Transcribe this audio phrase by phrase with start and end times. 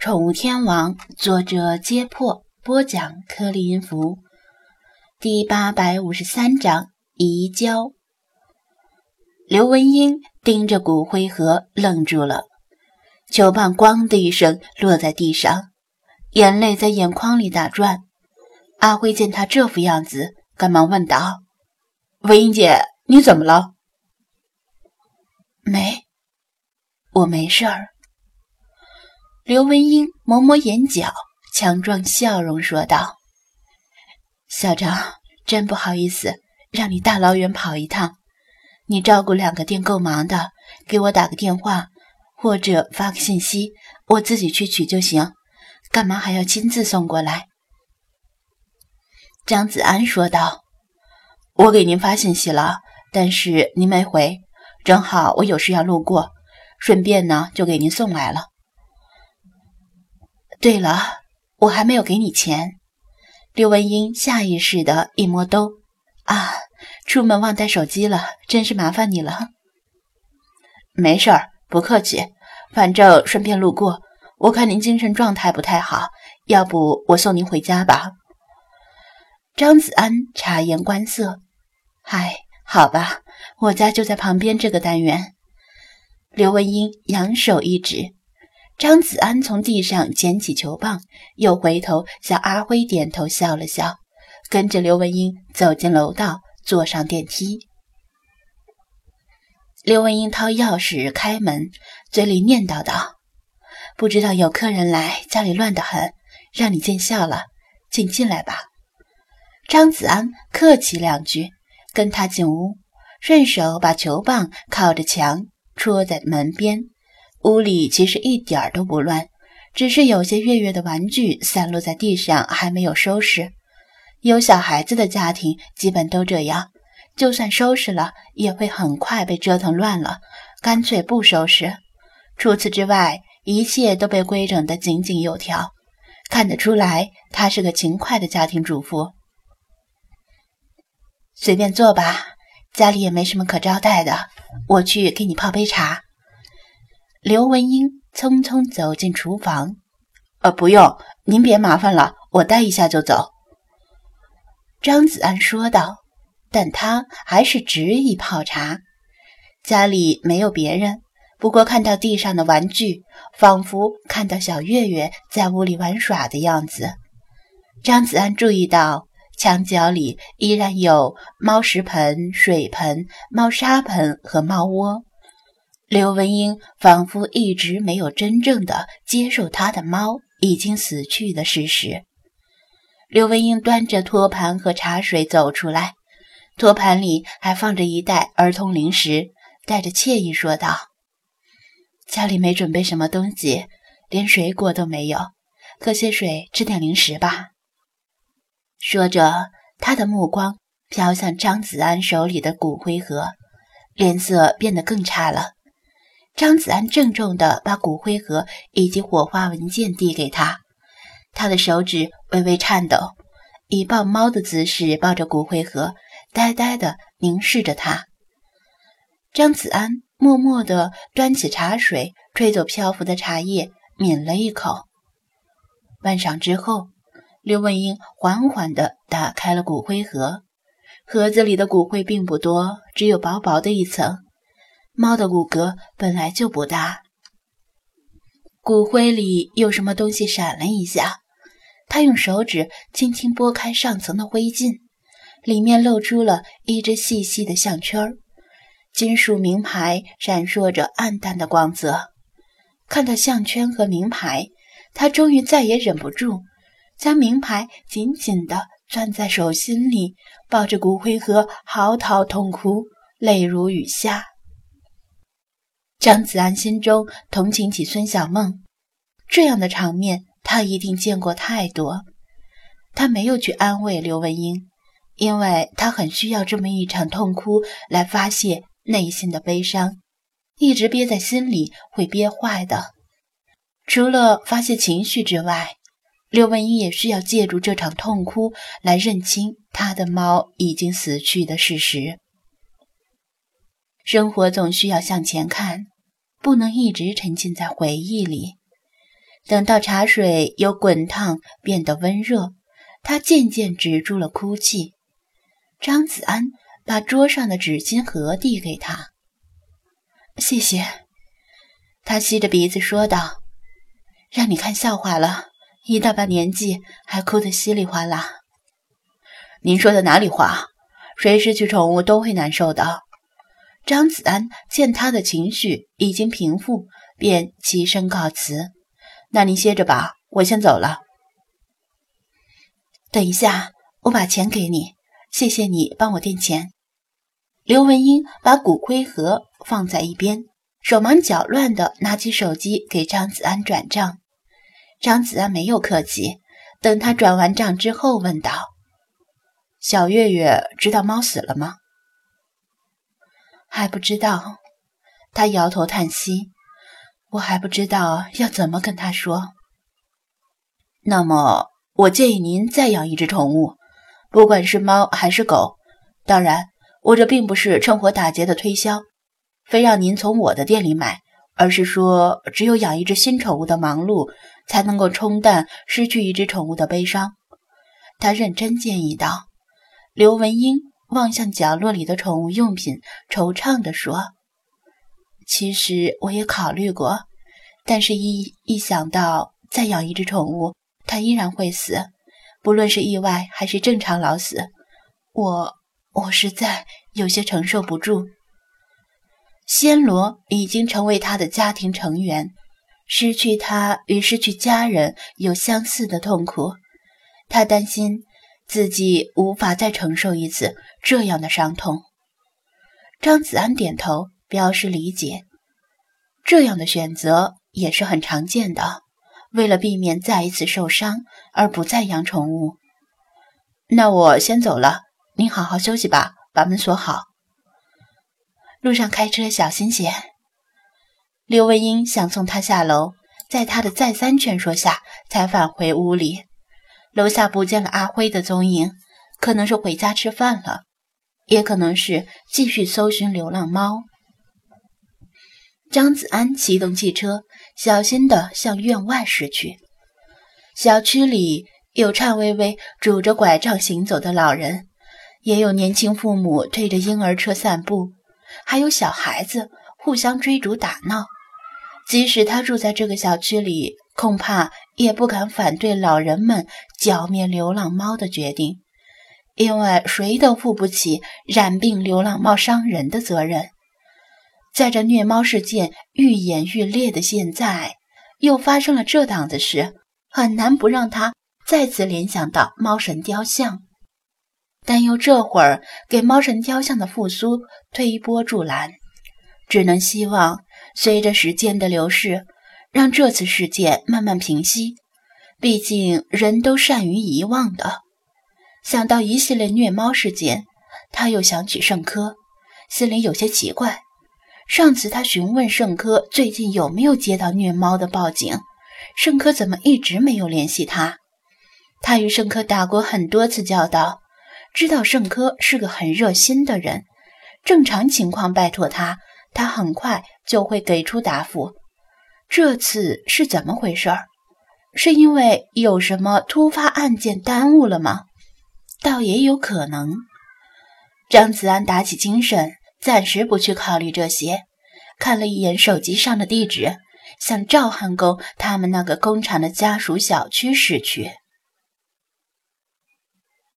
[0.00, 4.16] 宠物天王》，作者：揭破，播讲：颗粒音符，
[5.20, 7.92] 第八百五十三章移交。
[9.46, 12.44] 刘文英盯着骨灰盒，愣住了。
[13.30, 15.64] 球棒“咣”的一声落在地上，
[16.30, 17.98] 眼泪在眼眶里打转。
[18.78, 21.42] 阿辉见他这副样子，赶忙问道
[22.24, 23.74] ：“文英姐，你怎么了
[25.60, 26.06] ？”“没，
[27.12, 27.88] 我没事儿。”
[29.50, 31.12] 刘文英抹抹眼角，
[31.52, 33.16] 强装笑容说道
[34.48, 34.96] ：“小张，
[35.44, 36.36] 真不好意思，
[36.70, 38.14] 让你大老远跑一趟。
[38.86, 40.50] 你照顾两个店够忙的，
[40.86, 41.88] 给我打个电话，
[42.36, 43.72] 或者发个信息，
[44.06, 45.32] 我自己去取就行。
[45.90, 47.48] 干嘛还要亲自送过来？”
[49.46, 50.60] 张子安说道
[51.58, 52.78] ：“我给您发信息了，
[53.12, 54.38] 但是您没回，
[54.84, 56.30] 正好我有事要路过，
[56.78, 58.44] 顺便呢就给您送来了。”
[60.60, 61.00] 对了，
[61.56, 62.72] 我还没有给你钱。
[63.54, 65.70] 刘文英下意识的一摸兜，
[66.24, 66.52] 啊，
[67.06, 69.48] 出门忘带手机了，真是麻烦你了。
[70.92, 72.26] 没事儿，不客气，
[72.74, 74.02] 反正顺便路过。
[74.36, 76.08] 我看您精神状态不太好，
[76.44, 78.10] 要不我送您回家吧。
[79.56, 81.40] 张子安察言观色，
[82.02, 83.20] 嗨，好吧，
[83.60, 85.32] 我家就在旁边这个单元。
[86.30, 88.19] 刘文英扬手一指。
[88.80, 91.02] 张子安从地上捡起球棒，
[91.36, 93.96] 又回头向阿辉点头笑了笑，
[94.48, 97.58] 跟着刘文英走进楼道，坐上电梯。
[99.82, 101.68] 刘文英掏钥匙开门，
[102.10, 103.16] 嘴里念叨道
[103.98, 106.14] ：“不知道有客人来，家里乱得很，
[106.54, 107.42] 让你见笑了，
[107.90, 108.62] 请进来吧。”
[109.68, 111.50] 张子安客气两句，
[111.92, 112.78] 跟他进屋，
[113.20, 116.84] 顺手把球棒靠着墙戳在门边。
[117.42, 119.28] 屋里其实一点儿都不乱，
[119.72, 123.52] 只是有些月月的玩具散落在地上，还没有收拾。
[124.20, 126.68] 有小孩子的家庭基本都这样，
[127.16, 130.18] 就算收拾了，也会很快被折腾乱了，
[130.60, 131.76] 干脆不收拾。
[132.36, 135.70] 除此之外，一切都被规整得井井有条，
[136.28, 139.12] 看得出来她是个勤快的家庭主妇。
[141.34, 142.34] 随便坐吧，
[142.74, 144.28] 家里也没什么可招待的，
[144.68, 146.02] 我去给你泡杯茶。
[147.20, 149.76] 刘文英匆匆走进厨房
[150.40, 153.28] ，“呃，不用，您别麻烦了，我待一下就走。”
[154.80, 155.98] 张子安说道，
[156.50, 158.78] 但他还是执意泡茶。
[159.62, 161.02] 家里没有别人，
[161.38, 163.02] 不过看到地上的玩具，
[163.36, 166.94] 仿佛看到小月月在屋里玩耍的样子。
[167.82, 175.02] 张子安注意到墙角里依然有猫食盆、水盆、猫砂盆和猫窝。
[175.90, 182.04] 刘文英仿佛一直没有真正的接受他的猫已经死去的事实。
[183.08, 185.94] 刘文英端着托盘和茶水走出来，
[186.56, 189.30] 托盘里还放着一袋儿童零食，
[189.66, 190.78] 带着惬意说道
[192.06, 193.66] ：“家里没准备什么东西，
[194.08, 195.18] 连水果都没有，
[195.80, 197.48] 喝些水，吃点零食吧。”
[198.78, 199.46] 说着，
[199.78, 200.56] 他的目光
[200.88, 203.30] 飘向张子安手里的骨灰盒，
[203.96, 205.54] 脸色变得更差了。
[206.36, 210.58] 张子安郑重地把骨灰盒以及火化文件递给他，
[211.32, 212.96] 他的手指微微颤抖，
[213.68, 215.94] 以抱猫的姿势抱着骨灰盒，
[216.32, 218.06] 呆呆地凝视着他。
[219.32, 224.86] 张子安默默地端起茶水，吹走漂浮的茶叶，抿了一口。
[226.02, 226.88] 半晌之后，
[227.42, 230.42] 刘文英缓缓地打开了骨灰盒，
[231.06, 234.18] 盒子里的骨灰并不多，只有薄薄的一层。
[234.92, 237.02] 猫的骨骼本来就不大，
[238.60, 241.20] 骨灰里有什么东西闪了一下，
[241.88, 244.80] 他用手指轻轻拨开上层的灰烬，
[245.42, 248.14] 里面露出了一只细细的项圈
[248.92, 252.10] 金属名牌闪烁着暗淡的光泽。
[252.88, 254.48] 看到项圈和名牌，
[254.92, 256.42] 他终于再也忍不住，
[256.98, 260.16] 将名牌紧紧地攥在手心里，
[260.48, 262.84] 抱着骨灰盒嚎啕痛哭，
[263.18, 264.24] 泪如雨下。
[266.00, 268.64] 张子安心中同情起孙小梦，
[269.28, 272.04] 这样的场面他一定见过太多。
[272.94, 274.70] 他没有去安慰刘文英，
[275.16, 277.60] 因为他很需要这么一场痛哭
[277.90, 279.98] 来发泄内心的悲伤，
[280.56, 282.94] 一直憋在心里会憋坏的。
[283.86, 285.74] 除了发泄情绪之外，
[286.30, 292.19] 刘文英也需要借助这场痛哭来认清他的猫已经死去的事实。
[294.04, 295.86] 生活总需要向前看。
[296.42, 298.54] 不能一直沉浸在回忆里。
[299.46, 302.54] 等到茶水由滚烫变得温热，
[303.02, 304.94] 他渐渐止住了哭泣。
[305.80, 306.44] 张子安
[306.86, 309.10] 把桌上的纸巾盒递给他，
[310.38, 310.86] 谢谢。
[312.04, 313.42] 他吸着鼻子说道
[314.32, 315.48] ：“让你看笑话了，
[315.84, 318.40] 一大把年纪还哭得稀里哗啦。”
[319.60, 320.68] 您说的哪里话？
[321.18, 323.02] 谁失去宠物都会难受的。
[323.84, 326.86] 张子安见他的情绪已经平复，
[327.16, 328.68] 便起身告辞。
[329.30, 330.98] 那您歇着吧，我先走了。
[333.10, 333.72] 等一下，
[334.02, 334.94] 我把钱给你，
[335.32, 336.70] 谢谢你帮我垫钱。
[337.64, 340.44] 刘文英把骨灰盒放在一边，
[340.82, 344.18] 手忙脚乱地拿起手机给张子安转账。
[345.00, 346.40] 张子安没有客气，
[346.80, 348.52] 等他转完账之后，问道
[349.80, 351.76] ：“小月月知道猫死了吗？”
[353.70, 354.56] 还不知道。
[355.32, 356.50] 他摇头叹息。
[357.30, 359.52] 我还不知道要怎么跟他说。
[361.04, 363.76] 那么，我建议您再养一只宠物，
[364.30, 365.76] 不管是猫还是狗。
[366.24, 366.64] 当然，
[367.02, 369.00] 我这并不是趁火打劫的推销，
[369.64, 371.20] 非让您从我的店里买，
[371.54, 374.28] 而是说，只有养一只新宠物的忙碌，
[374.66, 377.34] 才能够冲淡失去一只宠物的悲伤。
[378.18, 379.44] 他认真建议道。
[380.14, 380.78] 刘文英
[381.10, 384.22] 望向角落里的宠物用品，惆怅地说。
[385.46, 387.20] 其实我也考虑过，
[387.84, 390.74] 但是，一一想到再养一只宠物，
[391.06, 392.06] 它依然会死，
[392.62, 394.68] 不论是意外还是正常老死，
[395.32, 395.74] 我
[396.12, 398.28] 我实在有些承受不住。
[399.68, 402.50] 暹罗已经成为他的家庭成员，
[403.06, 406.72] 失去他与失去家人有相似的痛苦，
[407.48, 408.22] 他担心
[408.70, 412.02] 自己无法再承受一次这样的伤痛。
[413.20, 414.28] 张子安点头。
[414.50, 415.44] 表示理解，
[416.44, 419.02] 这样的选择也是很常见的。
[419.52, 421.18] 为了避免再一次受伤
[421.52, 422.74] 而不再养宠物，
[423.86, 425.02] 那我先走了，
[425.36, 427.26] 您好好休息吧，把门锁好。
[428.80, 430.12] 路上开车小心些。
[431.46, 433.12] 刘文英想送他下楼，
[433.48, 436.49] 在他的再三劝说下，才返回屋里。
[437.12, 438.92] 楼下不见了阿辉的踪影，
[439.40, 440.82] 可能是回家吃饭了，
[441.46, 444.02] 也可能是继续搜寻流浪猫。
[445.90, 447.42] 张子安启动汽车，
[447.76, 449.78] 小心地向院外驶去。
[450.76, 454.86] 小区里有颤巍巍拄着拐杖行走的老人，
[455.42, 458.12] 也有年轻父母推着婴儿车散步，
[458.64, 459.68] 还有小孩子
[459.98, 461.26] 互相追逐打闹。
[462.06, 466.66] 即使他住在这个小区里，恐怕也不敢反对老人们
[466.98, 468.82] 剿灭流浪猫的决定，
[469.54, 473.70] 因为谁都负不起染病流浪猫伤人的责任。
[474.74, 477.94] 在这虐猫事件愈演愈烈的现在，
[478.40, 479.94] 又发生了这档子事，
[480.28, 481.32] 很难不让他
[481.66, 483.80] 再次联想到猫神雕像，
[484.84, 487.60] 但又这会儿给猫神雕像的复苏
[487.90, 488.90] 推波助澜，
[489.66, 490.58] 只能希望
[490.94, 492.44] 随着时间的流逝，
[492.92, 494.94] 让这次事件慢慢平息。
[495.60, 498.00] 毕竟人都善于遗忘的。
[498.82, 500.64] 想到一系列虐猫事件，
[501.12, 502.36] 他又想起盛科，
[502.88, 504.00] 心里有些奇怪。
[504.66, 508.58] 上次他询问盛科最近有没有接到虐猫的报警，
[509.16, 511.18] 盛科怎么一直没有联系他？
[512.00, 514.20] 他与圣科打过很多次交道，
[514.72, 517.04] 知道圣科是个很热心的人。
[517.62, 519.18] 正常情况拜托他，
[519.52, 521.72] 他很快就会给出答复。
[522.50, 524.10] 这次是怎么回事？
[524.94, 528.24] 是因为有什么突发案件耽误了吗？
[529.00, 530.16] 倒也有可能。
[531.30, 532.72] 张子安打起精神。
[533.00, 534.64] 暂时不去考虑这些，
[535.18, 536.98] 看了一眼手机上的地址，
[537.38, 541.30] 向赵汉沟他们那个工厂的家属小区驶去。